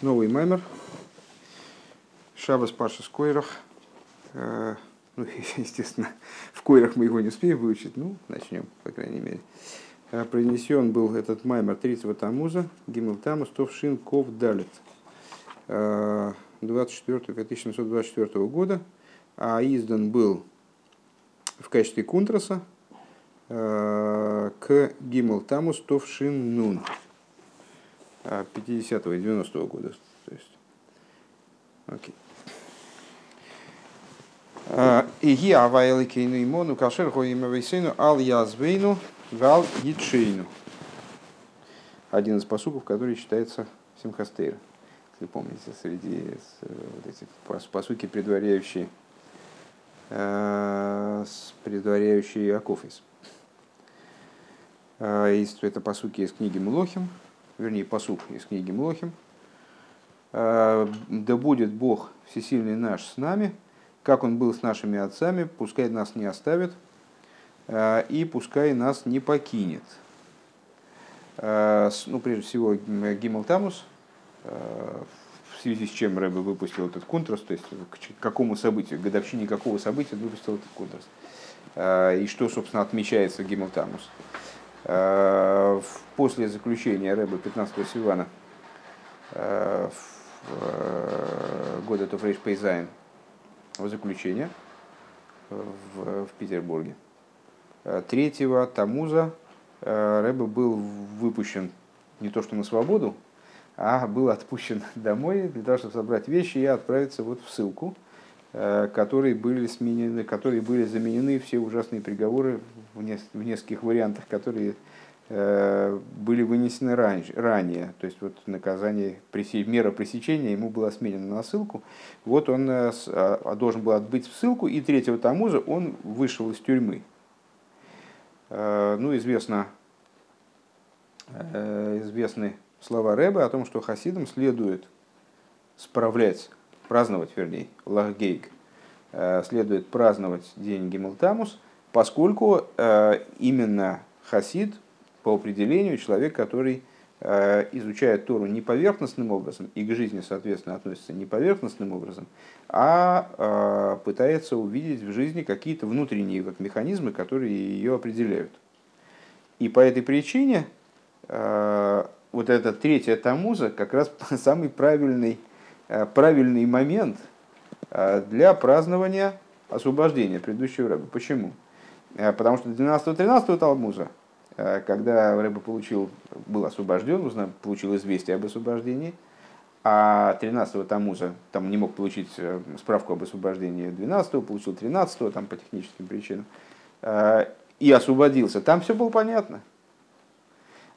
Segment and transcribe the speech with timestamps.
[0.00, 0.60] Новый маймер.
[2.36, 3.56] Шабас Паша с Койрах.
[4.32, 4.76] Э,
[5.16, 6.08] ну, естественно,
[6.52, 7.96] в Койрах мы его не успеем выучить.
[7.96, 9.40] Ну, начнем, по крайней мере.
[10.12, 14.68] Э, Принесен был этот маймер 3 Тамуза, Гимл Тамус, Товшин Ков Далит.
[15.66, 18.80] 24 1724 года,
[19.36, 20.44] а издан был
[21.58, 22.62] в качестве кунтраса
[23.48, 26.82] э, к Гимл Тамус Товшин Нун.
[28.28, 29.90] 50-го и 90-го года.
[30.26, 30.50] То есть,
[31.86, 32.14] окей.
[35.22, 38.98] Иги авайлы кейну имону кашер го имя вейсейну ал язвейну
[39.32, 40.44] вал ячейну.
[42.10, 43.66] Один из посуков, который считается
[44.02, 44.56] Симхастейр.
[45.12, 47.28] Если помните, среди вот этих
[47.72, 48.88] посуки, предваряющие,
[51.64, 53.02] предваряющие Акофис.
[54.98, 57.08] Это посуки из книги Млохим,
[57.58, 59.12] вернее, посук из книги Млохим.
[60.32, 60.86] «Да
[61.36, 63.54] будет Бог всесильный наш с нами,
[64.02, 66.72] как Он был с нашими отцами, пускай нас не оставит,
[67.68, 69.82] и пускай нас не покинет».
[71.38, 73.84] Ну, прежде всего, Гимл Тамус,
[74.44, 79.78] в связи с чем Рэбе выпустил этот контраст, то есть к какому событию, годовщине какого
[79.78, 81.08] события выпустил этот контраст.
[82.22, 84.08] И что, собственно, отмечается Гимл Тамус.
[84.20, 84.47] Э,
[84.84, 88.26] после заключения Рэба 15 Сивана
[89.32, 89.88] э,
[90.48, 92.88] в года Тофрейш Пейзайн
[93.78, 94.48] в заключение
[95.50, 96.94] в, в Петербурге.
[97.84, 99.34] Э, третьего Тамуза
[99.80, 101.70] Рэба был выпущен
[102.20, 103.14] не то что на свободу,
[103.76, 107.94] а был отпущен домой для того, чтобы собрать вещи и отправиться вот в ссылку,
[108.52, 112.60] которые были, сменены, которые были заменены все ужасные приговоры
[112.94, 113.02] в,
[113.42, 114.74] нескольких вариантах, которые
[115.28, 117.94] э, были вынесены раньше, ранее.
[118.00, 121.82] То есть вот наказание, мера пресечения ему была сменена на ссылку.
[122.24, 126.58] Вот он э, а, должен был отбыть в ссылку, и третьего Тамуза он вышел из
[126.58, 127.02] тюрьмы.
[128.50, 129.66] Э, ну, известно,
[131.30, 134.88] известны слова Рэба о том, что хасидам следует
[135.76, 136.50] справлять,
[136.88, 138.50] праздновать, вернее, лахгейк,
[139.44, 141.58] следует праздновать день Гиммелтамус–
[141.92, 144.74] поскольку э, именно хасид
[145.22, 146.82] по определению человек, который
[147.20, 152.26] э, изучает Тору не поверхностным образом и к жизни, соответственно, относится не поверхностным образом,
[152.68, 158.52] а э, пытается увидеть в жизни какие-то внутренние вот механизмы, которые ее определяют.
[159.58, 160.66] И по этой причине
[161.28, 165.38] вот эта третья тамуза как раз самый правильный,
[166.14, 167.18] правильный момент
[167.90, 169.38] для празднования
[169.70, 171.06] освобождения предыдущего раба.
[171.10, 171.52] Почему?
[172.16, 174.08] Э, потому что 12-13 Талмуза,
[174.56, 176.10] э, когда Рэба получил,
[176.46, 179.14] был освобожден, узнал, получил известие об освобождении,
[179.84, 185.46] а 13-го Тамуза там не мог получить э, справку об освобождении 12-го, получил 13-го там
[185.46, 186.46] по техническим причинам,
[187.78, 188.60] и освободился.
[188.60, 189.60] Там все было понятно.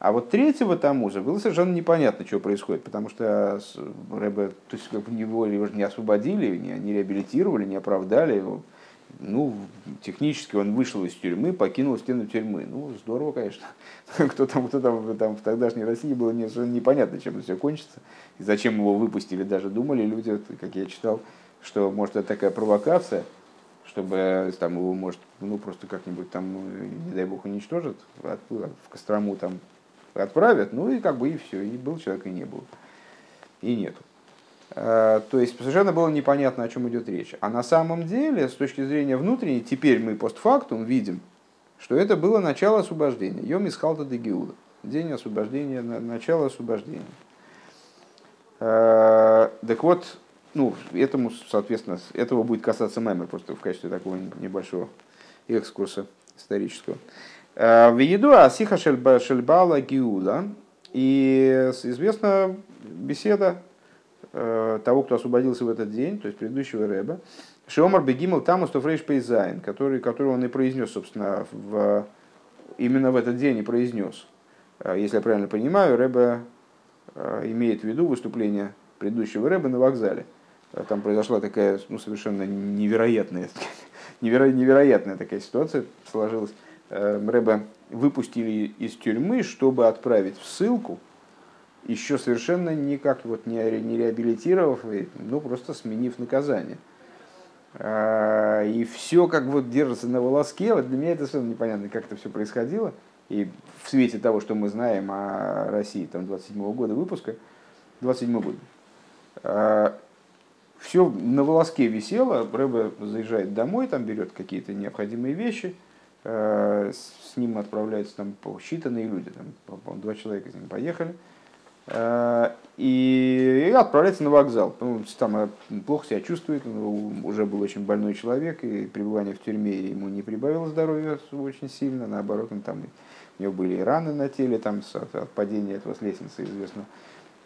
[0.02, 3.62] А вот третьего Тамуза было совершенно непонятно, что происходит, потому что
[4.12, 8.64] Рэба, то есть как бы его не освободили, не, не реабилитировали, не оправдали его
[9.20, 9.54] ну,
[10.02, 12.66] технически он вышел из тюрьмы, покинул стену тюрьмы.
[12.66, 13.68] Ну, здорово, конечно.
[14.18, 18.00] Кто там, кто там, там в тогдашней России было не, непонятно, чем это все кончится.
[18.40, 21.20] И зачем его выпустили, даже думали люди, как я читал,
[21.62, 23.24] что может это такая провокация,
[23.86, 29.60] чтобы там его может, ну, просто как-нибудь там, не дай бог, уничтожат, в Кострому там
[30.14, 32.64] отправят, ну и как бы и все, и был человек, и не был.
[33.62, 34.02] И нету.
[34.72, 37.36] Э, то есть совершенно было непонятно, о чем идет речь.
[37.40, 41.20] А на самом деле, с точки зрения внутренней, теперь мы постфактум видим,
[41.78, 43.42] что это было начало освобождения.
[43.42, 44.54] Йом из Халта де Геуда.
[44.84, 47.02] День освобождения, начало освобождения.
[48.60, 50.18] Э, так вот,
[50.54, 54.90] ну, этому, соответственно, этого будет касаться מאמר, просто в качестве такого небольшого
[55.48, 56.06] экскурса
[56.38, 56.98] исторического.
[57.56, 60.46] Э, וידועה השיחה של בעל הגאולה.
[60.94, 63.62] И известна беседа
[64.34, 67.20] Э, того, кто освободился в этот день, то есть предыдущего Рэбе,
[67.68, 72.08] שאמר בגימל תמוז תרפ"ז, который, который он и произнес, собственно, в,
[72.78, 74.26] именно в этот день и произнес.
[74.80, 76.44] Э, если я правильно понимаю, Рэбе
[77.44, 80.26] имеет в виду выступление предыдущего Рэба на вокзале.
[80.88, 83.50] Там произошла такая ну, совершенно невероятная,
[84.22, 86.54] неверо, невероятная такая ситуация сложилась.
[86.92, 91.00] Рэба выпустили из тюрьмы, чтобы отправить в ссылку–
[91.88, 94.82] еще совершенно никак вот не, не реабилитировав,
[95.20, 96.78] ну просто сменив наказание.
[97.76, 100.74] А, и все как вот держится на волоске.
[100.74, 102.94] Вот для меня это совершенно непонятно, как это все происходило.
[103.30, 103.50] И
[103.82, 107.36] в свете того, что мы знаем о России там, 27 -го года выпуска,
[108.02, 108.56] 27 год,
[110.78, 115.76] Все на волоске висело, Рэбе заезжает домой, там берет какие-то необходимые вещи,
[116.24, 121.16] с ним отправляются там считанные люди, там, два человека с ним поехали–
[121.88, 124.76] Э, и отправляется на вокзал.
[124.80, 125.48] Ну, там э,
[125.86, 130.22] плохо себя чувствует, он уже был очень больной человек, и пребывание в тюрьме ему не
[130.22, 132.84] прибавило здоровья очень сильно, наоборот, он там,
[133.40, 136.86] у него были и раны на теле там, от падения этого с лестницы известно.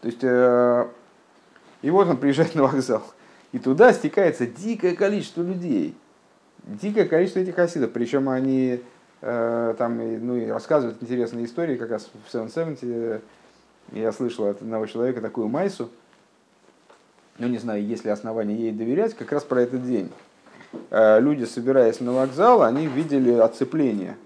[0.01, 0.87] То есть, э,
[1.81, 3.03] и вот он приезжает на вокзал,
[3.51, 5.95] и туда стекается дикое количество людей,
[6.65, 8.81] дикое количество этих хасидов, причем они
[9.21, 13.23] там ну, и рассказывают интересные истории, как раз в 770
[13.91, 15.89] я слышал от одного человека такую майсу,
[17.37, 20.11] ну не знаю, есть ли основания ей доверять, как раз про этот день.
[20.89, 24.17] Э, люди, собираясь на вокзал, они видели оцепление.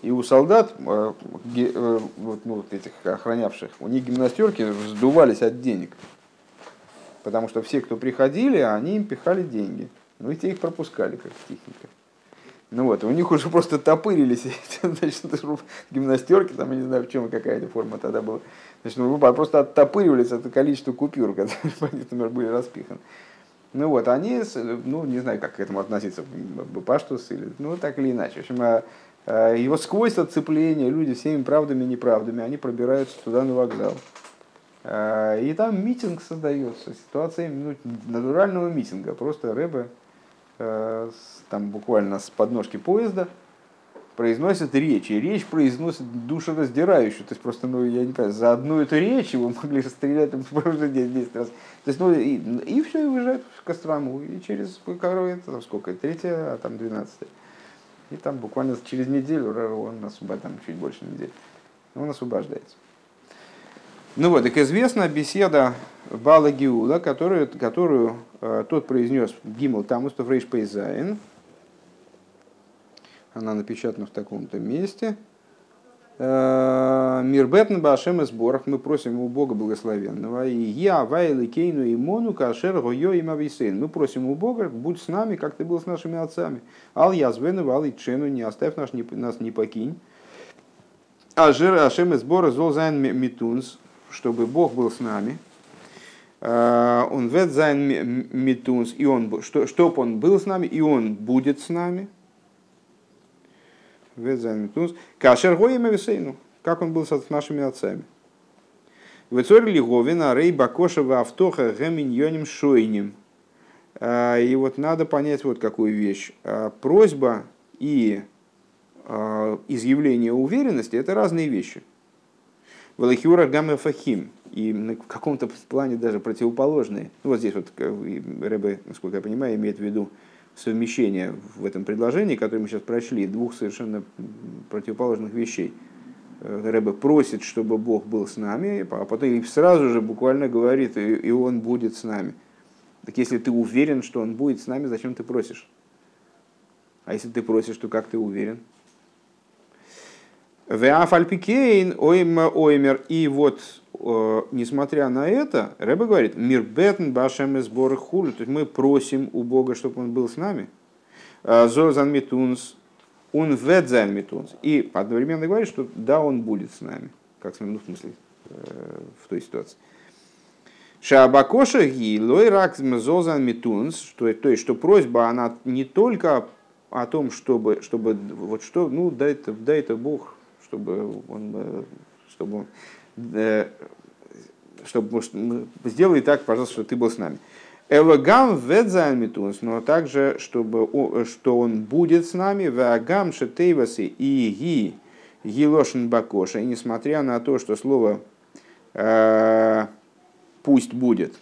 [0.00, 1.12] И у солдат, э,
[1.56, 5.96] э, вот, ну, вот этих охранявших, у них гимнастерки сдувались от денег.
[7.22, 9.88] Потому что все, кто приходили, они им пихали деньги.
[10.22, 11.88] Ну и те их пропускали, как техника.
[12.70, 14.46] Ну вот, у них уже просто топырились
[14.82, 15.26] значит,
[15.90, 18.38] гимнастерки, там, я не знаю, в чем какая-то форма тогда была.
[18.82, 23.00] Значит, ну, просто оттопыривались от количества купюр, которые, например, были распиханы.
[23.74, 24.42] Ну вот, они,
[24.84, 26.22] ну, не знаю, как к этому относиться,
[26.72, 28.36] Бапаштус или, ну, так или иначе.
[28.36, 28.84] В общем, а,
[29.26, 33.94] а, его сквозь отцепление люди всеми правдами и неправдами, они пробираются туда на вокзал.
[34.84, 37.74] А, и там митинг создается, ситуация ну,
[38.06, 39.14] натурального митинга.
[39.14, 39.52] Просто
[40.62, 41.12] Рэбе
[41.50, 43.28] там буквально с подножки поезда–
[44.16, 47.24] произносит речь, и речь произносит душераздирающую.
[47.24, 50.88] То есть просто, ну, я не понимаю, за одну эту речь его могли расстрелять уже
[50.88, 51.48] 10 раз.
[51.48, 54.22] То есть, ну, и, и все, и уезжают в Кострому.
[54.22, 57.28] И через это там сколько, третья, а там двенадцатая.
[58.10, 61.30] И там буквально через неделю он освобождается, там чуть больше недели,
[61.94, 62.76] он освобождается.
[64.14, 65.72] Ну вот, так известна беседа
[66.10, 71.16] בעל הגאולה, которую, которую э, тот произнес גימל תמוז תרפ"ז,
[73.32, 75.16] она напечатана в таком-то месте.
[76.18, 80.46] Э, מיר בעטן ביי השם יתברך мы просим у Бога благословенного.
[80.46, 83.80] יהי הוי' אלקינו עמנו כאשר היה עם אבותינו.
[83.80, 86.60] Мы просим у Бога, будь с нами, как ты был с нашими отцами.
[86.94, 89.98] אל יעזבנו, אל יטשנו, не оставь наш, не, нас, не покинь.
[91.34, 93.78] אז השם יתברך זאל זיין מיט אונז,
[94.12, 95.38] чтобы Бог был с нами.
[96.40, 100.80] Э, און וועט זיין מיט אונז, и он, что, чтоб он был с нами, и
[100.80, 102.08] он будет с нами.
[105.18, 108.02] כאשר היה עם אבותינו, как он был с нашими отцами.
[109.30, 113.14] וצריך להבין, הרי בקשה והבטחה הם ענינים שונים.
[113.94, 116.32] А, и вот надо понять вот какую вещь.
[116.44, 117.44] А, просьба
[117.78, 118.22] и
[119.66, 121.82] изъявление уверенности– это разные вещи.
[123.02, 124.30] Валахиура Гамма Фахим.
[124.52, 127.10] И в каком-то плане даже противоположные.
[127.24, 130.08] Ну, вот здесь вот Рэбе, насколько я понимаю, имеет в виду
[130.54, 134.04] совмещение в этом предложении, которое мы сейчас прочли, двух совершенно
[134.70, 135.74] противоположных вещей.
[136.42, 141.32] Э, Рэбе просит, чтобы Бог был с нами, а потом сразу же буквально говорит, и
[141.32, 142.34] Он будет с нами.
[143.04, 145.68] Так если ты уверен, что Он будет с нами, зачем ты просишь?
[147.04, 148.60] А если ты просишь, то как ты уверен?
[150.68, 153.02] Веафальпикейн оймер.
[153.08, 153.60] И вот,
[153.98, 158.32] э, несмотря на это, Рэбе говорит, мир бетн башем из сборы хулю.
[158.32, 160.68] То есть мы просим у Бога, чтобы он был с нами.
[161.42, 162.76] Э, Зозан митунс,
[163.32, 164.54] он ведзан митунс.
[164.62, 167.10] И одновременно говорит, что да, он будет с нами.
[167.40, 168.12] Как ну, в смысле,
[168.50, 169.76] э, в той ситуации.
[171.02, 176.46] Шабакоша ги лой рак зозан митунс, то есть, что просьба, она не только
[176.90, 180.36] о том, чтобы, чтобы вот что, ну, да это, да это Бог,
[180.72, 181.82] чтобы он, э,
[182.30, 182.66] чтобы он,
[183.34, 183.68] э,
[184.86, 185.22] чтобы
[185.84, 187.38] сделай так, пожалуйста, чтобы ты был с нами.
[187.90, 194.94] Эвагам ведзайн митунс, но также, чтобы, что он будет с нами, вагам шетейвасы и ги
[195.44, 198.20] гилошин бакоша, и несмотря на то, что слово
[198.94, 199.86] э,
[200.62, 201.34] пусть будет,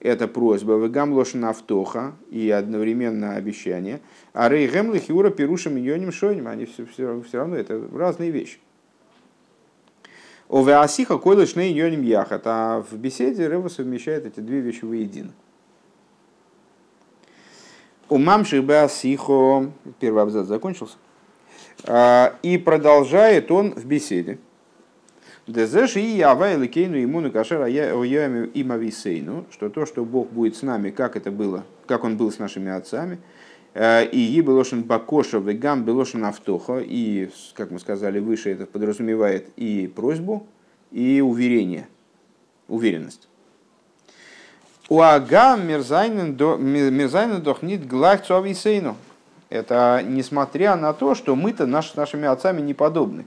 [0.00, 4.00] это просьба, вагам лошин автоха и одновременно обещание,
[4.32, 8.58] а рейгем лихиура пирушим йоним шойним, они все, все, все равно это разные вещи.
[10.48, 12.42] Овеасиха койлыш не йоним яхат.
[12.46, 15.32] А в беседе Рэба совмещает эти две вещи воедино.
[18.08, 20.96] У мамших беасихо, первый абзац закончился,
[21.84, 24.38] а, и продолжает он в беседе.
[25.46, 30.62] Дезеш и ява или кейну имуну кашера оями имависейну, что то, что Бог будет с
[30.62, 33.18] нами, как это было, как он был с нашими отцами,
[33.78, 36.80] и и белошин бакоша вегам белошин автоха.
[36.80, 40.46] И, как мы сказали выше, это подразумевает и просьбу,
[40.90, 41.88] и уверение,
[42.66, 43.28] уверенность.
[44.88, 46.34] Уагам мерзайнен
[47.42, 48.96] дохнит глах цуависейну.
[49.50, 53.26] Это несмотря на то, что мы-то наш, нашими отцами не подобны.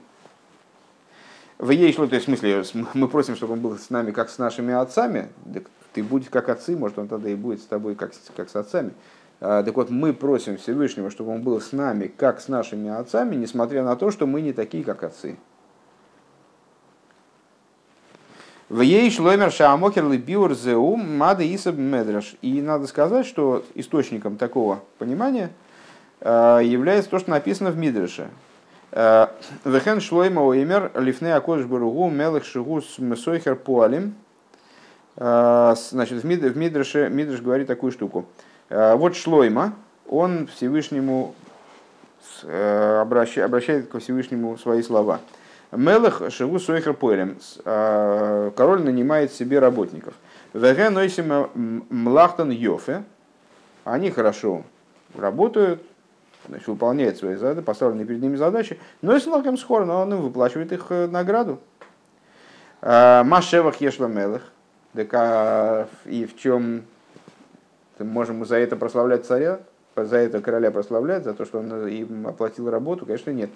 [1.58, 2.64] В ей шло, то есть в смысле,
[2.96, 6.50] мы просим, чтобы он был с нами как с нашими отцами, так ты будешь как
[6.50, 8.94] отцы, может он тогда и будет с тобой как, как с отцами.
[9.44, 13.36] А, так вот, мы просим Всевышнего, чтобы он был с нами как с нашими отцами,
[13.36, 15.36] несмотря на то, что мы не такие, как отцы.
[18.70, 22.36] В ей шломер шаамокер биур зеум мада исаб медраш.
[22.44, 25.50] И надо сказать, что источником такого понимания
[26.22, 28.30] э, является то, что написано в Мидреше.
[28.92, 29.28] Э,
[29.66, 34.14] Вехен шлойма оймер лифне акодыш баругу мелых шигус месойхер пуалим.
[35.18, 38.26] Значит, в Мидреше Мидреш говорит такую штуку.
[38.72, 39.74] Вот шлойма,
[40.08, 41.36] он Всевышнему
[42.44, 45.20] обращает к Всевышнему свои слова–
[45.72, 47.38] Мелах Шиву Сойхер Поэлем.
[47.64, 50.14] А, король нанимает себе работников.
[50.54, 53.04] Веге Нойсима Млахтан Йофе.
[53.86, 54.64] Они хорошо
[55.16, 55.82] работают,
[56.48, 60.22] значит, выполняют свои задачи, поставленные перед ними задачи, но если лаком схор, но он им
[60.22, 61.60] выплачивает их э, награду.
[62.82, 64.42] А, Машевах Ешла Мелах.
[64.94, 66.84] И в чем
[68.04, 69.60] мы можем за это прославлять царя,
[69.96, 73.50] за это короля прославлять, за то, что он им оплатил работу, конечно, нет.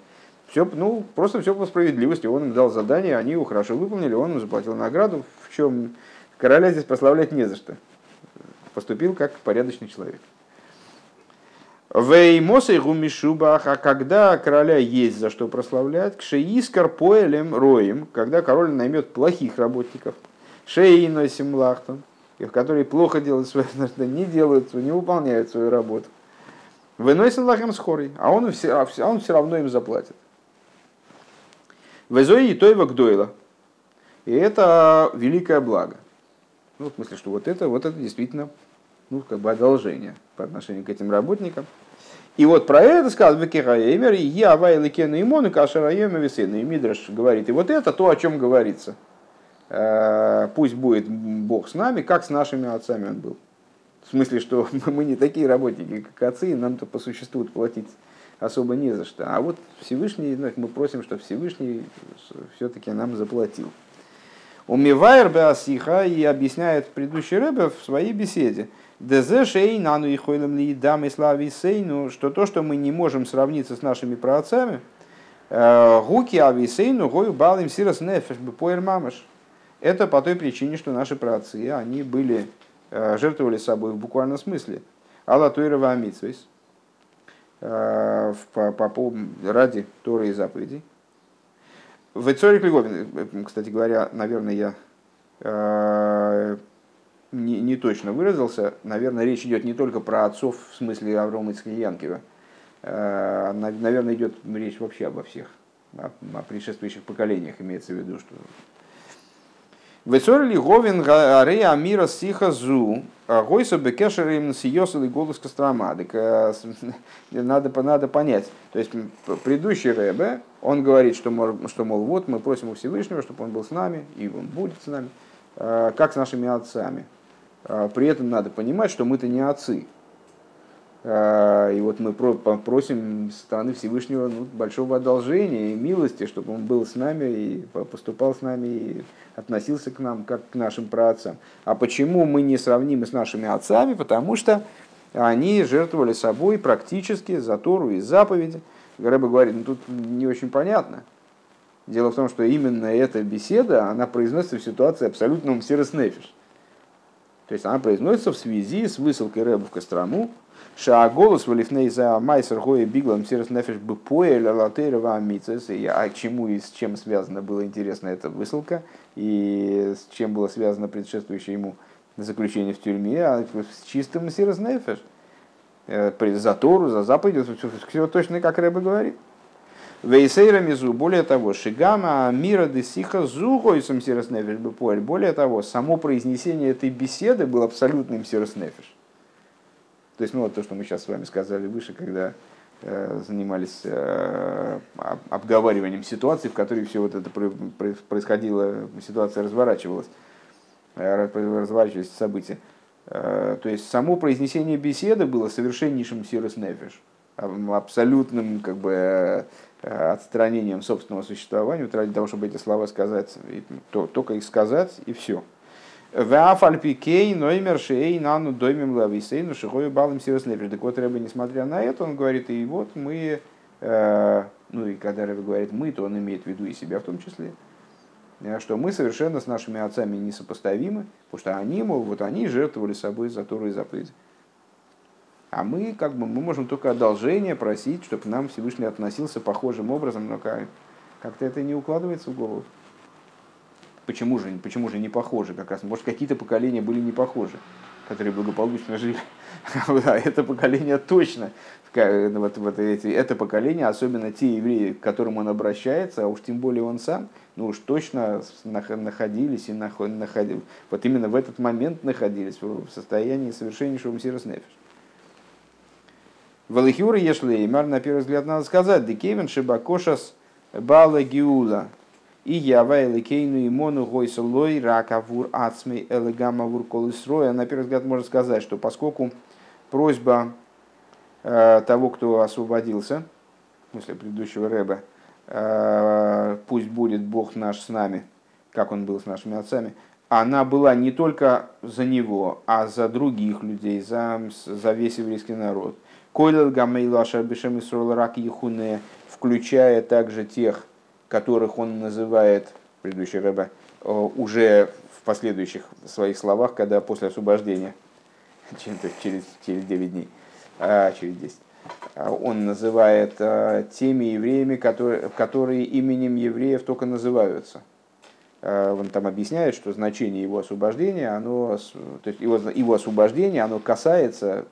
[0.48, 2.26] Все, ну, просто все по справедливости.
[2.26, 5.24] Он им дал задание, они его хорошо выполнили, он им заплатил награду.
[5.42, 5.94] В чем
[6.38, 7.76] короля здесь прославлять не за что.
[8.74, 10.20] Поступил как порядочный человек.
[11.94, 18.42] Веймоса и гумишубах, а когда короля есть за что прославлять, к шеискар поэлем роем, когда
[18.42, 20.14] король наймет плохих работников,
[20.66, 22.02] шеиносим лахтом,
[22.44, 23.66] которые плохо делают свою,
[23.96, 26.06] не делают, не выполняют свою работу.
[26.98, 30.16] Выносим лахем скорый, а он, все, а он все равно им заплатит.
[32.08, 33.32] Везои и тойва гдойла.
[34.24, 35.96] И это великое благо.
[36.78, 38.48] Ну, в смысле, что вот это, вот это действительно
[39.10, 41.66] ну, как бы одолжение по отношению к этим работникам.
[42.36, 46.58] И вот про это сказал Векихаэмер, и я вайликену имону кашараема весену.
[46.58, 48.94] И Мидраш говорит, и вот это то, о чем говорится.
[49.68, 53.36] Э, пусть будет Бог с нами, как с нашими отцами он был.
[54.04, 57.88] В смысле, что мы не такие работники, как отцы, и нам-то по существу платить
[58.38, 59.24] особо не за что.
[59.34, 61.84] А вот Всевышний, ну, мы просим, чтобы Всевышний
[62.56, 63.70] все-таки нам заплатил.
[64.66, 68.68] Умивайр Беасиха и объясняет предыдущий Рэбе в своей беседе.
[68.98, 70.76] Нану и хойлем ли
[71.10, 74.80] слави сейну, что то, что мы не можем сравниться с нашими праотцами,
[75.50, 79.24] э, гуки ависейну гою балим сирос нефеш бепоэр мамаш.
[79.80, 82.46] Это по той причине, что наши праотцы, они были,
[82.90, 84.82] э, жертвовали собой в буквальном смысле.
[85.26, 86.46] Алла Туирова Амитсвейс
[87.60, 90.82] Э, по, по, ради Торы и заповедей.
[92.12, 94.74] В Эцорик Леговин, э, кстати говоря, наверное, я
[97.32, 98.74] не, не точно выразился.
[98.84, 102.20] Наверное, речь идет не только про отцов в смысле Аврома и Янкива.
[102.82, 105.50] Э, наверное, идет речь вообще обо всех,
[105.96, 108.34] о, о предшествующих поколениях имеется в виду, что
[110.06, 115.96] Весорли говин аре амира сиха зу, гойса бекешер им сиосал и голос Кострома.
[116.12, 116.52] Э,
[117.32, 118.48] надо, надо понять.
[118.72, 118.92] То есть
[119.42, 123.64] предыдущий Рэбе, он говорит, что, что, мол, вот мы просим у Всевышнего, чтобы он был
[123.64, 125.08] с нами, и он будет с нами,
[125.56, 127.04] э, как с нашими отцами.
[127.64, 129.86] Э, при этом надо понимать, что мы-то не отцы.
[131.06, 136.84] И вот мы просим со стороны Всевышнего ну, большого одолжения и милости, чтобы он был
[136.84, 139.04] с нами и поступал с нами и
[139.36, 141.36] относился к нам как к нашим праотцам.
[141.64, 143.94] А почему мы не сравнимы с нашими отцами?
[143.94, 144.64] Потому что
[145.12, 148.60] они жертвовали собой практически за Тору и заповеди.
[148.98, 151.04] Рэба говорит, ну тут не очень понятно.
[151.86, 156.34] Дело в том, что именно эта беседа, она произносится в ситуации абсолютного мсироснефиш.
[157.46, 160.32] То есть она произносится в связи с высылкой Рэба в Кострому,
[160.76, 165.68] Шааголос валифней за майсер гоя биглом сирос нефиш бепоэль алатейрова амицес.
[165.70, 168.82] А чему и с чем связано было интересно эта высылка,
[169.14, 171.76] и с чем было связано предшествующее ему
[172.16, 175.02] заключение в тюрьме, а с чистым сирос нефиш.
[175.86, 177.46] Э, за Тору, за заповедь,
[177.88, 179.14] все точно как Рэба говорит.
[180.02, 185.00] Вейсейра мизу, более того, шигама мира десиха зугойсом сирос нефиш бепоэль.
[185.00, 188.95] Более того, само произнесение этой беседы было абсолютным сирос нефиш.
[190.16, 192.32] То есть, ну, вот то, что мы сейчас с вами сказали выше, когда
[192.82, 194.80] э, занимались э,
[195.28, 197.30] обговариванием ситуации, в которой все вот это
[198.08, 200.06] происходило, ситуация разворачивалась,
[200.94, 202.58] э, разворачивались события.
[203.08, 207.00] Э, то есть, само произнесение беседы было совершеннейшим сирос нефиш,
[207.36, 209.44] абсолютным как бы,
[209.82, 214.98] э, отстранением собственного существования, ради того, чтобы эти слова сказать, и, то, только их сказать,
[215.04, 215.44] и все.
[216.12, 220.70] Вафальпикей, Ноймер, Шей, Нану, Доймем, Лависейну, Шихою, Балым, Сироснепер.
[220.70, 223.40] Так вот, Рэбе, несмотря на это, он говорит, и вот мы,
[223.80, 227.02] э, ну и когда Рэбе говорит мы, то он имеет в виду и себя в
[227.02, 227.52] том числе,
[228.40, 232.92] э, что мы совершенно с нашими отцами несопоставимы, потому что они, мол, вот они жертвовали
[232.92, 234.12] собой за Тору и заповеди.
[235.50, 240.28] А мы, как бы, мы можем только одолжение просить, чтобы нам Всевышний относился похожим образом,
[240.28, 242.64] но как-то это не укладывается в голову.
[244.06, 245.82] Почему же, почему же не похожи как раз?
[245.82, 247.58] Может, какие-то поколения были не похожи,
[248.08, 249.18] которые благополучно жили.
[249.88, 251.50] А это поколение точно,
[251.92, 256.58] вот, вот эти, это поколение, особенно те евреи, к которым он обращается, а уж тем
[256.58, 262.58] более он сам, ну уж точно находились и находились, вот именно в этот момент находились
[262.60, 264.62] в состоянии совершеннейшего мсирос нефиш.
[266.68, 270.34] Валихюра Ешлеймар, на первый взгляд, надо сказать, Декевин Шибакошас
[270.72, 271.88] Бала Гиула,
[272.46, 277.52] и ява эликейну и мону гойсалой ракавур ацмей элегамавур колысроя.
[277.52, 279.32] На первый взгляд можно сказать, что поскольку
[279.90, 280.52] просьба
[281.42, 283.24] э, того, кто освободился,
[283.90, 285.00] смысле предыдущего Рэба,
[285.48, 288.24] э, пусть будет Бог наш с нами,
[288.70, 289.94] как он был с нашими отцами,
[290.28, 295.96] она была не только за него, а за других людей, за, за весь еврейский народ.
[296.32, 297.80] Койлел гамейлу ашар бешем
[298.12, 298.36] рак
[299.28, 300.86] включая также тех,
[301.28, 303.70] которых он называет, предыдущий Рэбе,
[304.02, 307.94] э, уже в последующих своих словах, когда после освобождения,
[309.22, 310.28] через, через 9 дней,
[310.78, 311.56] а, через 10,
[312.14, 317.82] а, он называет а, теми евреями, которые, которые именем евреев только называются.
[318.62, 321.78] А, он там объясняет, что значение его освобождения, оно,
[322.22, 324.66] то есть его, его освобождение, оно касается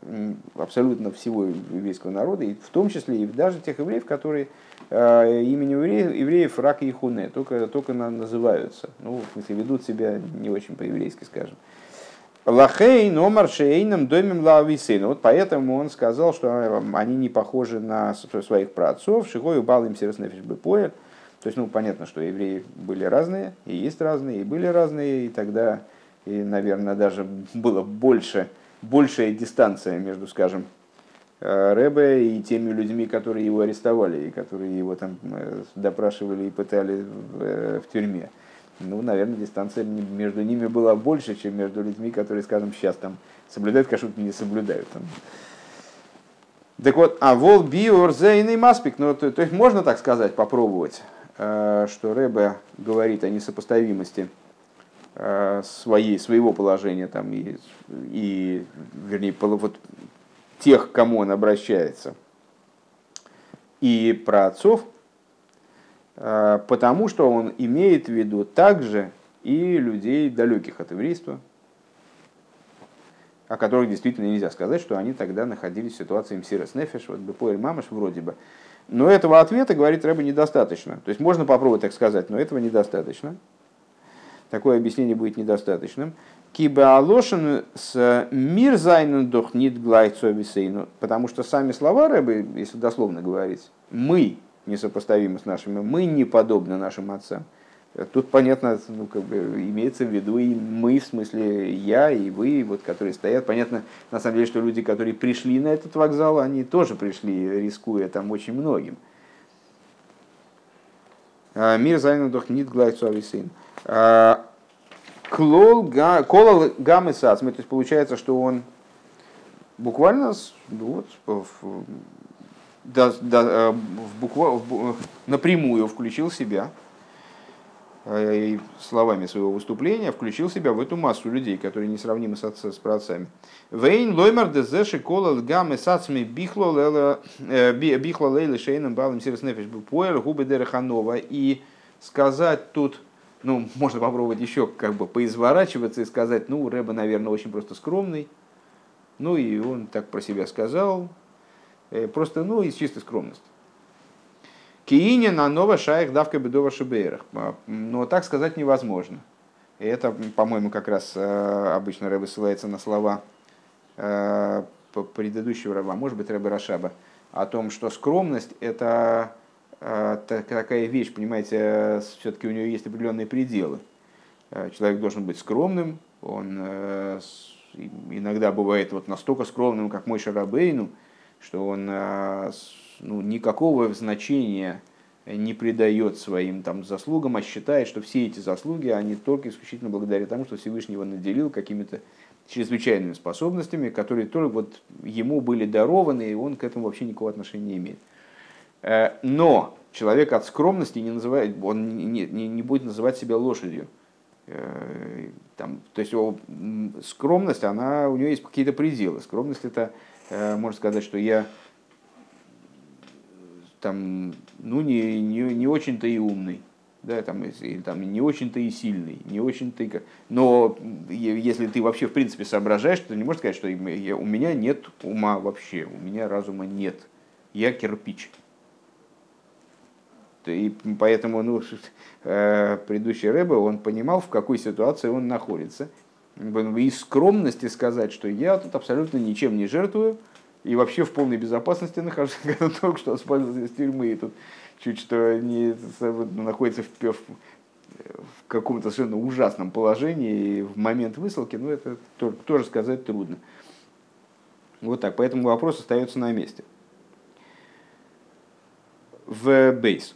[0.57, 4.49] абсолютно всего еврейского народа, и в том числе и даже тех евреев, которые
[4.91, 8.91] именем евреев, евреев Рак и Хуне, только, только называются.
[9.01, 11.57] Ну, в смысле, ведут себя не очень по-еврейски, скажем.
[12.47, 15.07] Лахей, номер шейном, домим лависейн.
[15.07, 19.29] Вот поэтому он сказал, что они не похожи на своих праотцов.
[19.29, 20.93] Шигою бал им сердцнефиш бы поэт.
[21.43, 25.29] То есть, ну, понятно, что евреи были разные, и есть разные, и были разные, и
[25.29, 25.81] тогда,
[26.25, 28.49] и, наверное, даже было больше,
[28.81, 30.84] большая дистанция между, скажем, Э,
[31.41, 37.03] Рэбе и теми людьми, которые его арестовали, и которые его там э, допрашивали и пытали
[37.03, 38.31] в, э, в тюрьме.
[38.81, 43.19] Ну, наверное, дистанция между ними была больше, чем между людьми, которые, скажем, сейчас там
[43.49, 44.89] соблюдают кашут, не соблюдают.
[46.83, 51.03] Так вот, а вол биорзейный маспик, ну, то, то есть можно так сказать, попробовать,
[51.37, 54.29] что Рэбе говорит о несопоставимости
[55.63, 57.59] своей, своего положения там, и,
[58.11, 58.67] и
[59.09, 59.77] вернее, вот,
[60.65, 62.15] тех, к кому он обращается,
[63.83, 64.83] и про отцов,
[66.17, 69.11] а, потому что он имеет в виду также
[69.43, 71.39] и людей далеких от еврейства,
[73.47, 77.59] о которых действительно нельзя сказать, что они тогда находились в ситуации мсирос нефеш, вот бепоэль
[77.59, 78.35] мамаш вроде бы.
[78.89, 81.01] Но этого ответа, говорит Рэба, недостаточно.
[81.05, 83.37] То есть можно попробовать так сказать, но этого недостаточно.
[84.49, 86.15] Такое объяснение будет недостаточным.
[86.55, 90.89] Киба алошен с мир зайнен дохнит глайцовисейну.
[91.01, 96.77] Потому что сами слова Рэбы, если дословно говорить, мы несопоставимы с нашими, мы не подобны
[96.77, 97.45] нашим отцам.
[98.13, 102.65] Тут, понятно, ну, как бы, имеется в виду и мы, в смысле я и вы,
[102.67, 103.47] вот, которые стоят.
[103.47, 108.09] Понятно, на самом деле, что люди, которые пришли на этот вокзал, они тоже пришли, рискуя
[108.09, 108.97] там очень многим.
[111.55, 113.51] Мир зайнен дохнит глайцовисейну.
[113.85, 114.47] А,
[115.35, 115.93] Клол
[116.29, 118.63] колол гамы сацмы, то есть получается, что он
[119.79, 120.33] буквально
[120.69, 121.85] ну вот, в,
[122.85, 126.71] да, да, э, в буква, в, напрямую включил себя
[128.05, 132.77] э, словами своего выступления, включил себя в эту массу людей, которые несравнимы с, отца, с
[132.77, 133.27] праотцами.
[133.71, 141.17] Вейн лоймар дезеши колол гамы сацми бихло лейла э, шейном балым сирос нефиш губы дереханова.
[141.17, 141.63] И
[142.01, 143.01] сказать тут
[143.45, 148.27] ну, можно попробовать еще как бы поизворачиваться и сказать, ну, Рэба, наверное, очень просто скромный.
[149.19, 151.09] Ну, и он так про себя сказал.
[151.91, 153.45] Э, просто, ну, из чистой скромности.
[154.87, 157.25] Киине на ново шаях давка бедова шибейрах.
[157.33, 159.21] А, но так сказать невозможно.
[159.79, 163.23] И это, по-моему, как раз э, обычно Рэба ссылается на слова
[163.97, 164.63] э,
[165.15, 166.93] предыдущего Рэба, может быть, Рэба Рашаба,
[167.33, 169.37] о том, что скромность– это
[170.27, 173.81] такая вещь, понимаете, все-таки у нее есть определенные пределы.
[174.51, 177.21] А, человек должен быть скромным, он э,
[178.11, 180.89] иногда бывает вот настолько скромным, как мой Шарабейну,
[181.39, 182.51] что он а,
[183.01, 184.81] ну, никакого значения
[185.27, 190.27] не придает своим там, заслугам, а считает, что все эти заслуги, они только исключительно благодаря
[190.27, 192.01] тому, что Всевышний его наделил какими-то
[192.47, 197.65] чрезвычайными способностями, которые только вот ему были дарованы, и он к этому вообще никакого отношения
[197.65, 197.99] не имеет.
[198.85, 203.89] Э, но человек от скромности не называет, он не, не, не будет называть себя лошадью.
[204.47, 206.39] Э, там, то есть его
[207.03, 209.21] скромность, она, у нее есть какие-то пределы.
[209.21, 209.91] Скромность это,
[210.29, 211.47] э, можно сказать, что я
[213.81, 216.61] там, ну, не, не, не очень-то и умный,
[217.03, 219.91] да, там, или там, не очень-то и сильный, не очень-то и...
[220.29, 220.77] Но
[221.09, 224.91] если ты вообще, в принципе, соображаешь, то не можешь сказать, что я, у меня нет
[225.03, 227.07] ума вообще, у меня разума нет.
[227.55, 228.31] Я кирпич.
[230.47, 231.63] И поэтому ну,
[232.25, 235.89] э, предыдущий Рэбе, он понимал, в какой ситуации он находится.
[236.37, 240.19] Из скромности сказать, что я тут абсолютно ничем не жертвую,
[240.65, 244.33] и вообще в полной безопасности нахожусь, когда только что освободился из тюрьмы, и тут
[244.81, 251.69] чуть что не находится в, в, в каком-то совершенно ужасном положении в момент высылки, ну
[251.69, 251.97] это
[252.47, 253.37] тоже сказать трудно.
[254.81, 256.65] Вот так, поэтому вопрос остается на месте.
[259.27, 260.15] В бейс.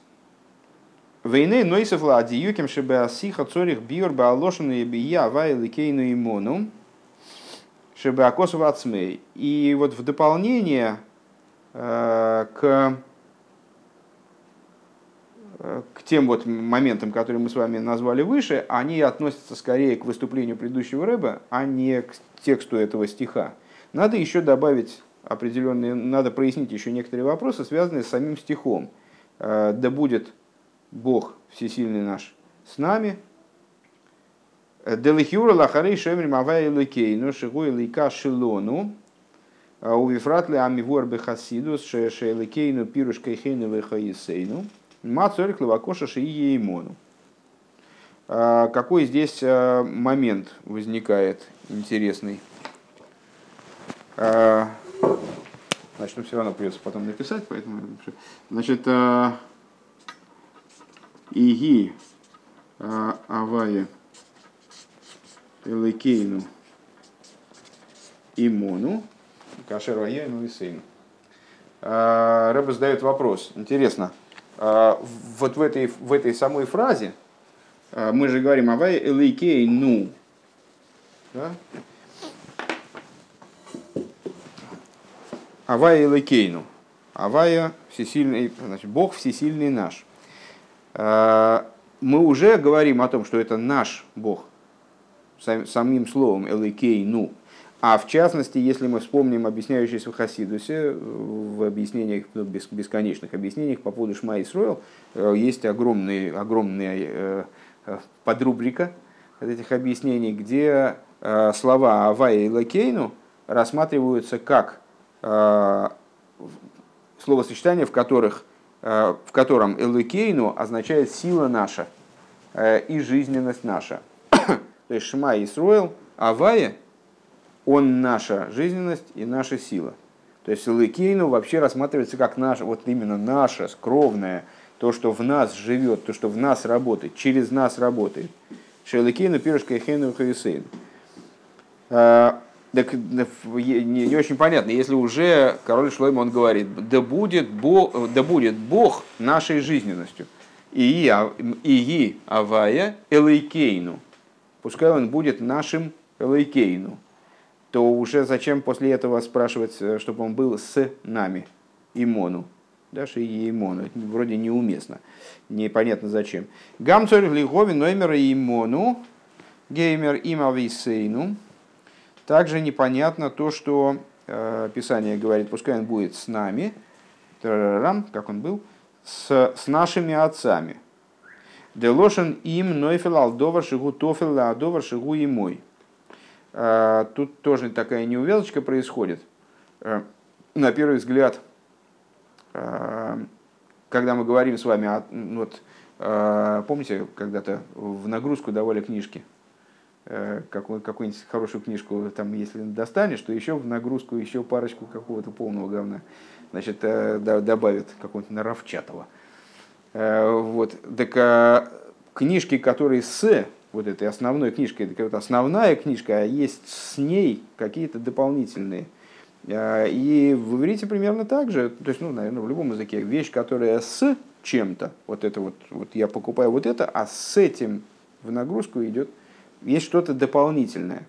[1.28, 6.70] Войны нойсов лади юким шебе асиха цорих биор баалошину и бия вайли кейну и мону.
[7.94, 9.20] Шебеакосов Ацмей.
[9.34, 10.96] И вот в дополнение
[11.74, 12.96] э, к,
[15.58, 20.06] э, к тем вот моментам, которые мы с вами назвали выше, они относятся скорее к
[20.06, 23.52] выступлению предыдущего рэба, а не к тексту этого стиха.
[23.92, 28.88] Надо еще добавить определенные, надо прояснить еще некоторые вопросы, связанные с самим стихом.
[29.38, 30.32] Э, да будет
[30.90, 32.35] Бог всесильный наш
[32.66, 33.18] с нами,
[34.87, 38.94] Делихюра лахарей шемрим авай ликейну шигу лика шилону.
[39.81, 44.64] У вифрат ли амивуар бехасидус шеликейну пирушкой хейну вехаисейну.
[45.03, 46.96] Мацорик лавакоша шии еймону.
[48.27, 52.40] Какой здесь момент возникает интересный?
[54.16, 57.83] Значит, ну все равно придется потом написать, поэтому...
[58.51, 58.87] Значит,
[61.30, 61.92] Иги
[62.78, 63.86] Авая
[65.64, 66.42] Элекейну
[68.36, 69.02] Имону,
[69.68, 70.80] Кашер Ваяйну и Сейну.
[71.82, 73.52] А, Рэба задает вопрос.
[73.54, 74.12] Интересно,
[74.56, 75.00] а,
[75.38, 77.12] вот в этой, в этой самой фразе
[77.92, 80.10] а, мы же говорим Авай Элекейну.
[81.34, 81.52] Да?
[85.66, 86.64] Авая Элекейну.
[87.12, 90.06] Авая всесильный, значит, Бог всесильный наш.
[90.98, 94.46] Мы уже говорим о том, что это наш Бог,
[95.38, 97.32] самим словом «эликейну».
[97.80, 103.92] А в частности, если мы вспомним объясняющийся в Хасидусе, в объяснениях, ну, бесконечных объяснениях по
[103.92, 104.80] поводу Шма Исроил,
[105.14, 107.44] э, есть огромный, огромная э,
[107.87, 108.92] э, подрубрика
[109.40, 110.96] этих объяснений, где
[111.54, 113.12] слова «авая» и «лакейну»
[113.46, 114.80] рассматриваются как
[117.18, 118.44] словосочетания, в, которых,
[118.80, 121.86] в котором «элакейну» означает «сила наша»
[122.54, 124.00] и «жизненность наша».
[124.30, 126.76] То есть Шма Исруэл, Авая,
[127.66, 129.94] он наша жизненность и наша сила.
[130.44, 134.46] То есть Лыкейну вообще рассматривается как наша, вот именно наша, скромная,
[134.78, 138.30] то, что в нас живет, то, что в нас работает, через нас работает.
[138.86, 140.64] Шелыкейну, пирушка и хейну хависейн.
[142.72, 148.12] А, так не, не очень понятно, если уже король Шлойм, он говорит, да будет, Бог,
[148.12, 150.26] да будет Бог нашей жизненностью.
[150.72, 151.12] И,
[151.64, 153.98] и Авая Элейкейну
[154.68, 156.98] пускай он будет нашим Лейкейну,
[157.70, 161.46] то уже зачем после этого спрашивать, э, чтобы он был с нами,
[161.94, 162.44] Имону?
[162.92, 163.87] Даже и Имону.
[163.87, 165.00] Это вроде неуместно.
[165.48, 166.46] Непонятно зачем.
[166.78, 169.02] Гамцорь в Лигове номер Имону,
[169.70, 171.37] геймер имависейну.
[172.28, 176.74] Также непонятно то, что э, Писание говорит, пускай он будет с нами,
[177.40, 178.60] как он был,
[179.02, 180.76] с, с нашими отцами.
[181.74, 185.62] Делошен им нойфел алдовар шигу тофел алдовар шигу и мой.
[186.52, 189.22] А, тут тоже такая неувязочка происходит.
[189.80, 190.04] А,
[190.54, 191.40] на первый взгляд,
[192.52, 195.02] когда мы говорим с вами,
[195.34, 195.62] вот,
[195.96, 199.24] помните, когда-то в нагрузку давали книжки,
[200.09, 206.01] какую-нибудь хорошую книжку, там, если достанешь, то еще в нагрузку еще парочку какого-то полного говна,
[206.51, 209.07] значит, добавят какого-нибудь Наровчатого.
[209.92, 210.77] Э, вот.
[210.97, 211.73] Так а
[212.14, 217.42] книжки, которые с вот этой основной книжкой, это вот основная книжка, а есть с ней
[217.57, 218.87] какие-то дополнительные.
[219.47, 223.31] Э, и в иврите примерно так же, то есть, ну, наверное, в любом языке, вещь,
[223.31, 224.92] которая с чем-то.
[225.07, 227.83] Вот это вот, вот я покупаю вот это, а с этим
[228.23, 229.11] в нагрузку идет,
[229.62, 231.07] есть что-то дополнительное.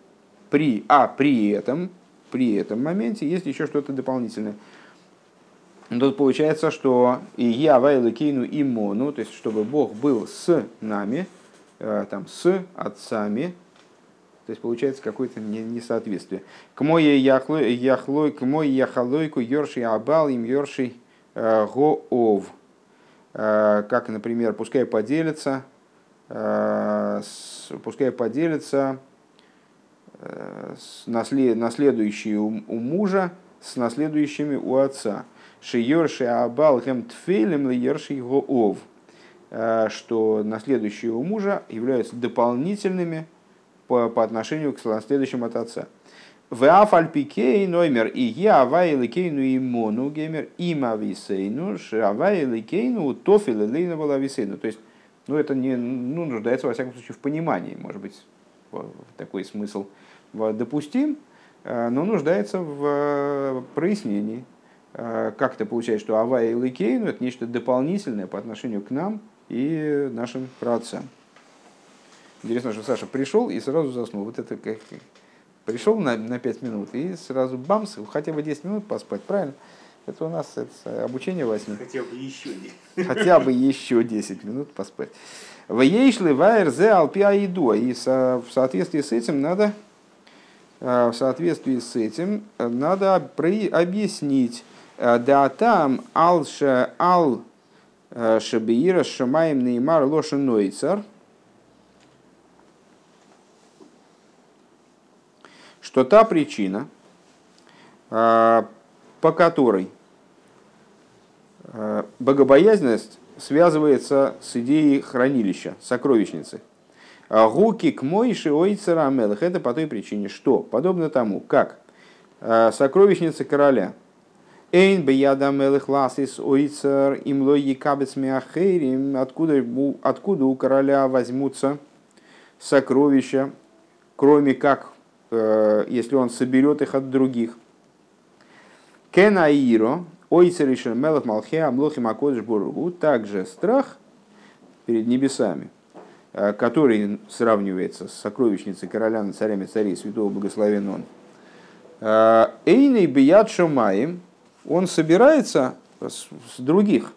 [0.50, 1.90] При, а при этом,
[2.32, 4.56] при этом моменте есть еще что-то дополнительное.
[5.90, 11.28] Тут получается, что и я вайлыкейну имону, то есть чтобы Бог был с нами,
[11.80, 13.56] э, там, с отцами,
[14.46, 16.44] то есть получается какое-то несоответствие.
[16.76, 20.94] К моей яхлой, к моей яхалойку йорши абал им йорши
[21.34, 22.46] э, гоов.
[23.34, 25.64] Э, как, например, пускай поделится,
[27.84, 29.00] пускай поделится
[31.08, 35.26] наследующие у мужа с наследующими у отца.
[35.62, 38.78] Шиерши Абал Хем Лиерши его Ов,
[39.50, 43.28] э, что наследующие у мужа являются дополнительными
[43.88, 45.88] по, по отношению к наследующим от отца.
[46.50, 54.18] В Афальпикей номер и я авайликейну и мону геймер има висейну шавайликейну тофил лейна была
[54.18, 54.58] висейну.
[54.58, 54.80] То есть,
[55.30, 58.26] ну это не ну, нуждается во всяком случае в понимании, может быть,
[59.18, 59.86] такой смысл
[60.34, 61.18] допустим,
[61.64, 64.46] э, но нуждается в э, прояснении.
[64.94, 69.22] Э, как это получается, что Авая и Ликейну это нечто дополнительное по отношению к нам
[69.50, 71.08] и нашим праотцам.
[72.44, 74.24] Интересно, что Саша пришел и сразу заснул.
[74.24, 74.78] Вот это как
[75.66, 79.54] пришел на, на 5 минут и сразу бамс, хотя бы 10 минут поспать, правильно?
[80.10, 81.78] Это у нас это обучение 8.
[81.78, 82.50] Хотя бы еще
[82.96, 83.08] 10.
[83.08, 85.10] Хотя бы еще 10 минут поспать.
[85.68, 87.74] В ейшли вайрзе алпиаиду.
[87.74, 89.74] И в соответствии с этим надо
[90.80, 94.64] в соответствии с этим надо объяснить
[95.00, 97.42] Э, да там алша ал
[98.12, 101.04] э, шабиира шамаем неймар лоша нойцар,
[105.80, 106.90] что та причина,
[108.10, 108.64] э,
[109.22, 109.90] по которой
[112.20, 116.62] богобоязненность связывается с идеей хранилища, сокровищницы.
[117.30, 119.44] Гуки к мойши ойцера амелах.
[119.44, 121.80] Это по той причине, что, подобно тому, как
[122.40, 123.94] сокровищница короля–
[124.72, 127.74] Эйн бияда мелых ласис ойцер им логи.
[129.18, 129.66] Откуда,
[130.04, 131.80] откуда у короля возьмутся
[132.60, 133.50] сокровища,
[134.16, 134.92] кроме как,
[135.32, 137.58] э, если он соберет их от других.
[139.10, 142.92] Кенаиро, ойцер ишер мелых малхе амлохим акодыш бургу.
[142.92, 143.98] Также страх
[144.86, 145.70] перед небесами,
[146.34, 151.04] э, который сравнивается с сокровищницей короля над царями царей, святого благословен он.
[152.02, 154.22] Э, Эйней бият шумаем,
[154.68, 157.14] он собирается с, с других.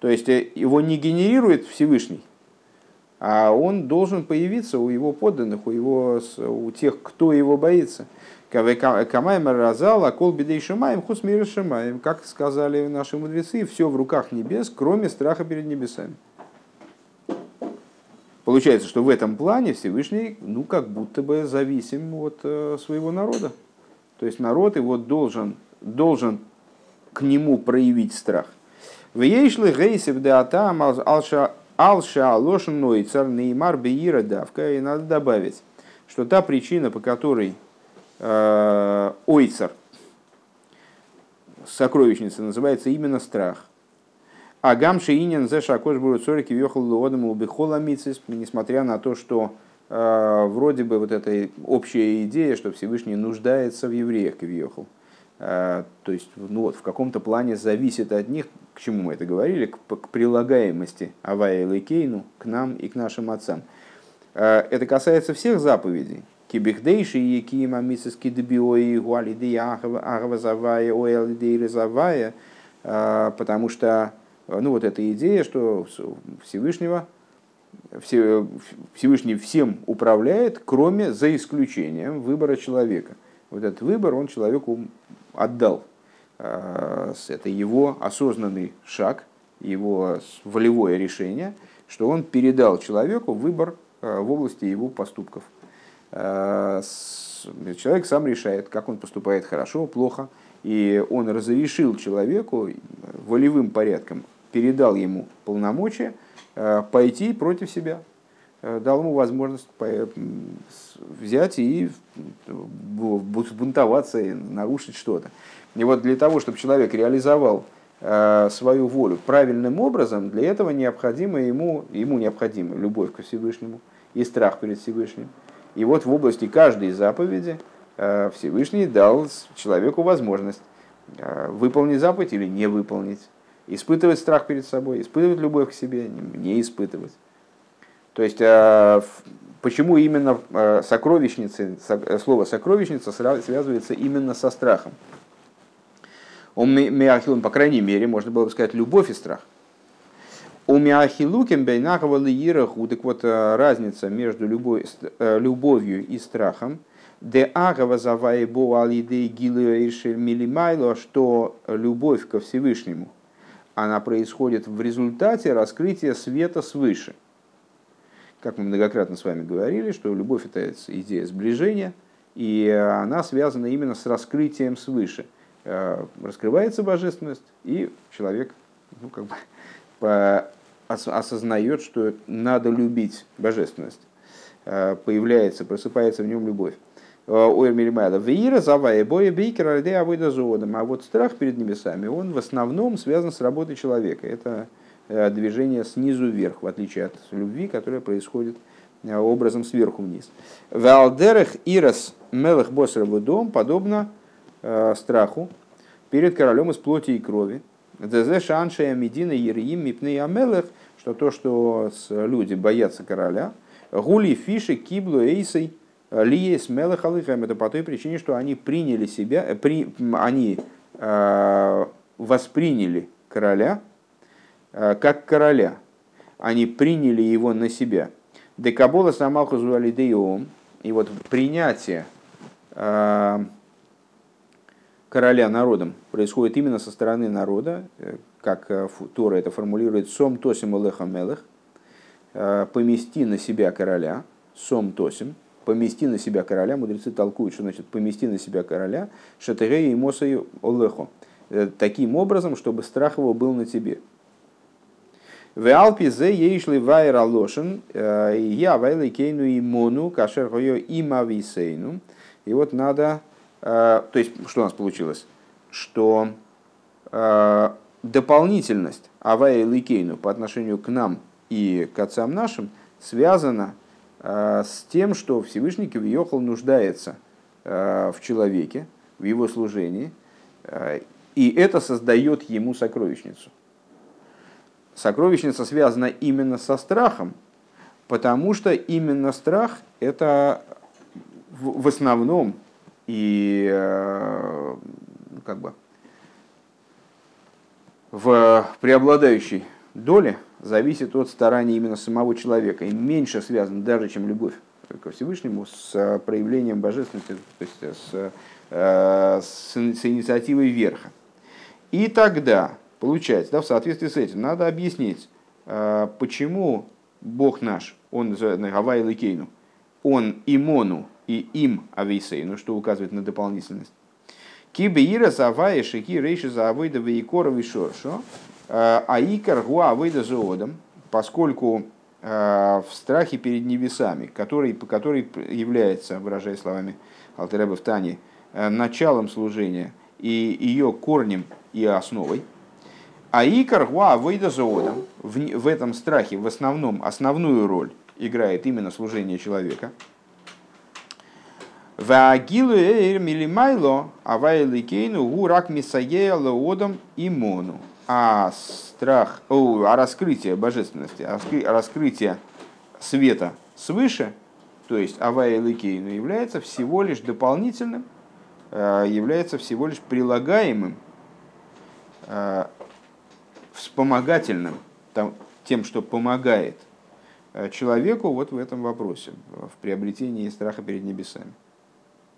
[0.00, 2.22] То есть э, его не генерирует Всевышний,
[3.18, 8.06] а он должен появиться у его подданных, у, его, у тех, кто его боится.
[8.50, 11.98] Камайм разал, а кол бедей шамаем, хусмир шамаем.
[11.98, 16.14] Как сказали наши мудрецы, все в руках небес, кроме страха перед небесами.
[18.44, 23.50] Получается, что в этом плане Всевышний, ну, как будто бы зависим от э, своего народа.
[24.20, 26.38] То есть народ его должен, должен
[27.12, 28.46] к нему проявить страх.
[29.14, 34.72] В ейшлы гейсев де атам алша алша лошен нойцар неймар беира давка.
[34.72, 35.62] И надо добавить,
[36.08, 37.54] что та причина, по которой
[38.18, 39.72] э, ойцар,
[41.66, 43.66] сокровищница, называется именно страх.
[44.62, 49.54] А гамши инин зе шакош буруцорики въехал луодому убихола несмотря на то, что
[49.88, 54.86] э, вроде бы вот эта общая идея, что Всевышний нуждается в евреях, въехал.
[55.38, 59.24] Э, то есть ну вот, в каком-то плане зависит от них, к чему мы это
[59.24, 63.62] говорили, к, к прилагаемости Авая и Лейкейну к нам и к нашим отцам.
[64.34, 66.22] Э, это касается всех заповедей.
[66.48, 72.34] Кибихдейши и Кима Мисиски Дебиои Гуалиди Агава Завая Оэлиди Завая,
[72.84, 74.12] э, потому что
[74.46, 75.86] ну вот эта идея, что
[76.44, 77.08] Всевышнего
[78.94, 83.16] Всевышний всем управляет, кроме за исключением выбора человека.
[83.50, 84.80] Вот этот выбор он человеку
[85.32, 85.84] отдал.
[86.38, 89.24] Э, это его осознанный шаг,
[89.60, 91.54] его волевое решение,
[91.88, 95.44] что он передал человеку выбор э, в области его поступков.
[96.12, 96.82] Э,
[97.78, 100.28] человек сам решает, как он поступает хорошо, плохо,
[100.62, 102.68] и он разрешил человеку
[103.26, 106.14] волевым порядком, передал ему полномочия
[106.90, 108.02] пойти против себя,
[108.62, 109.68] дал ему возможность
[111.20, 111.90] взять и
[112.48, 115.30] бунтоваться, и нарушить что-то.
[115.76, 117.64] И вот для того, чтобы человек реализовал
[118.00, 123.80] э, свою волю правильным образом, для этого необходимо ему, ему необходима любовь к Всевышнему
[124.14, 125.28] и страх перед Всевышним.
[125.74, 127.60] И вот в области каждой заповеди
[127.98, 130.62] э, Всевышний дал человеку возможность
[131.18, 133.20] э, выполнить заповедь или не выполнить.
[133.66, 137.12] испытывать страх перед собой, испытывать любовь к себе, не испытывать.
[138.14, 138.38] То есть,
[139.60, 140.38] почему именно
[140.82, 141.76] сокровищница,
[142.18, 144.92] слово сокровищница связывается именно со страхом?
[146.56, 149.46] У Миахилум, по крайней мере, можно было бы сказать любовь и страх.
[150.66, 156.80] У Миахилуким бейнахова лиираху, так вот разница между любовью и страхом–
[157.20, 163.08] Де агава заваебо алидей милимайло, что любовь ко Всевышнему,
[163.74, 167.14] она происходит в результате раскрытия света свыше.
[168.40, 171.94] Как мы многократно с вами говорили, что любовь это идея сближения,
[172.34, 175.24] и она связана именно с раскрытием свыше.
[175.68, 178.54] Э, раскрывается божественность, и человек
[179.02, 179.34] ну, как бы,
[180.86, 184.00] осознает, что надо любить божественность.
[184.64, 186.74] Э, появляется, просыпается в нем любовь.
[187.26, 188.18] Ойр Миримайла.
[188.18, 190.76] Веира завая боя бейкер альде авойда зоодом.
[190.76, 194.24] А вот страх перед небесами, он в основном связан с работой человека.
[194.28, 194.68] Это
[195.08, 198.56] э, движение снизу вверх, в отличие от любви, которая происходит
[199.02, 200.30] э, образом сверху вниз.
[200.70, 204.25] Валдерех ирас мелых босровый дом подобно э,
[204.96, 205.48] страху
[206.10, 207.62] перед королем из плоти и крови.
[207.98, 210.66] Дезе шаншая медина мипней амелех,
[210.98, 213.52] что то, что люди боятся короля,
[213.92, 215.72] гули фиши киблу эйсей–
[216.10, 220.58] Лиес Мелахалыхам это по той причине, что они приняли себя, э, при, они
[220.94, 223.80] э, восприняли короля
[224.72, 225.74] э, как короля.
[226.38, 228.10] Они приняли его на себя.
[228.56, 230.48] Декабола самалху зуалидеом.
[230.82, 232.04] И вот принятие
[232.72, 233.44] э,
[235.08, 240.76] короля народом происходит именно со стороны народа, э, как э, Тора это формулирует, сом тосим
[240.76, 241.44] элеха мелех,
[242.32, 245.34] помести на себя короля, сом тосим,
[245.66, 250.46] помести на себя короля, мудрецы толкуют, что значит помести на себя короля, шатыгей и мосой
[250.62, 251.08] олехо,
[251.50, 253.98] э, таким образом, чтобы страх его был на тебе.
[255.56, 261.24] В Алпе зе ейшли вайра лошен, э, я вайлы кейну и мону, кашер хойо има
[261.24, 262.00] висейну.
[262.44, 263.35] И вот надо, э,
[263.66, 265.26] то есть, что у нас получилось?
[265.70, 266.28] Что
[268.02, 273.74] дополнительность Авая Ликейну по отношению к нам и к отцам нашим связана
[274.28, 277.16] Э, с тем, что Всевышний Кивиохал нуждается
[277.62, 278.88] э, в человеке,
[279.20, 280.10] в его служении,
[280.64, 281.02] э,
[281.36, 283.50] и это создает ему сокровищницу.
[284.96, 287.34] Сокровищница связана именно со страхом,
[288.08, 290.62] потому что именно страх– это
[291.50, 292.54] в основном
[293.06, 293.68] и
[295.44, 295.74] как бы
[298.10, 299.64] в преобладающей
[299.94, 304.54] доле зависит от старания именно самого человека и меньше связан даже, чем любовь
[305.02, 308.32] ко Всевышнему с э, проявлением божественности, то есть э, с,
[308.70, 311.10] э, с, с инициативой верха.
[311.90, 315.28] И тогда, получается, да, в соответствии с этим, надо объяснить,
[315.64, 316.88] почему
[317.20, 319.48] Бог наш, он Гавай Ликейну,
[320.02, 323.92] он имону и им авейсейну, что указывает на дополнительность.
[324.72, 328.22] Кибеира завая шики рейши завойда вейкоров и шоршо,
[328.68, 330.76] Э, Аикар гуа выйда зоодом,
[331.10, 331.84] поскольку
[332.22, 336.96] э, в страхе перед небесами, который, который является, выражая словами
[337.36, 338.18] Алтереба в Тане,
[338.52, 342.42] э, началом служения и ее корнем и основой,
[343.30, 344.18] а икар гуа
[344.50, 349.92] зоодом, в, в этом страхе в основном основную роль играет именно служение человека.
[351.96, 361.40] Ваагилу эйр милимайло авайликейну гурак мисаея леодом имону а страх, о, а раскрытие божественности, а
[361.72, 362.38] раскрытие
[363.00, 364.32] света свыше,
[364.88, 368.04] то есть Авая Ликейну, является всего лишь дополнительным,
[368.70, 370.96] э, является всего лишь прилагаемым,
[372.28, 372.66] э,
[373.72, 374.76] вспомогательным,
[375.64, 376.78] тем, что помогает
[377.52, 381.52] э, человеку вот в этом вопросе, в приобретении страха перед небесами.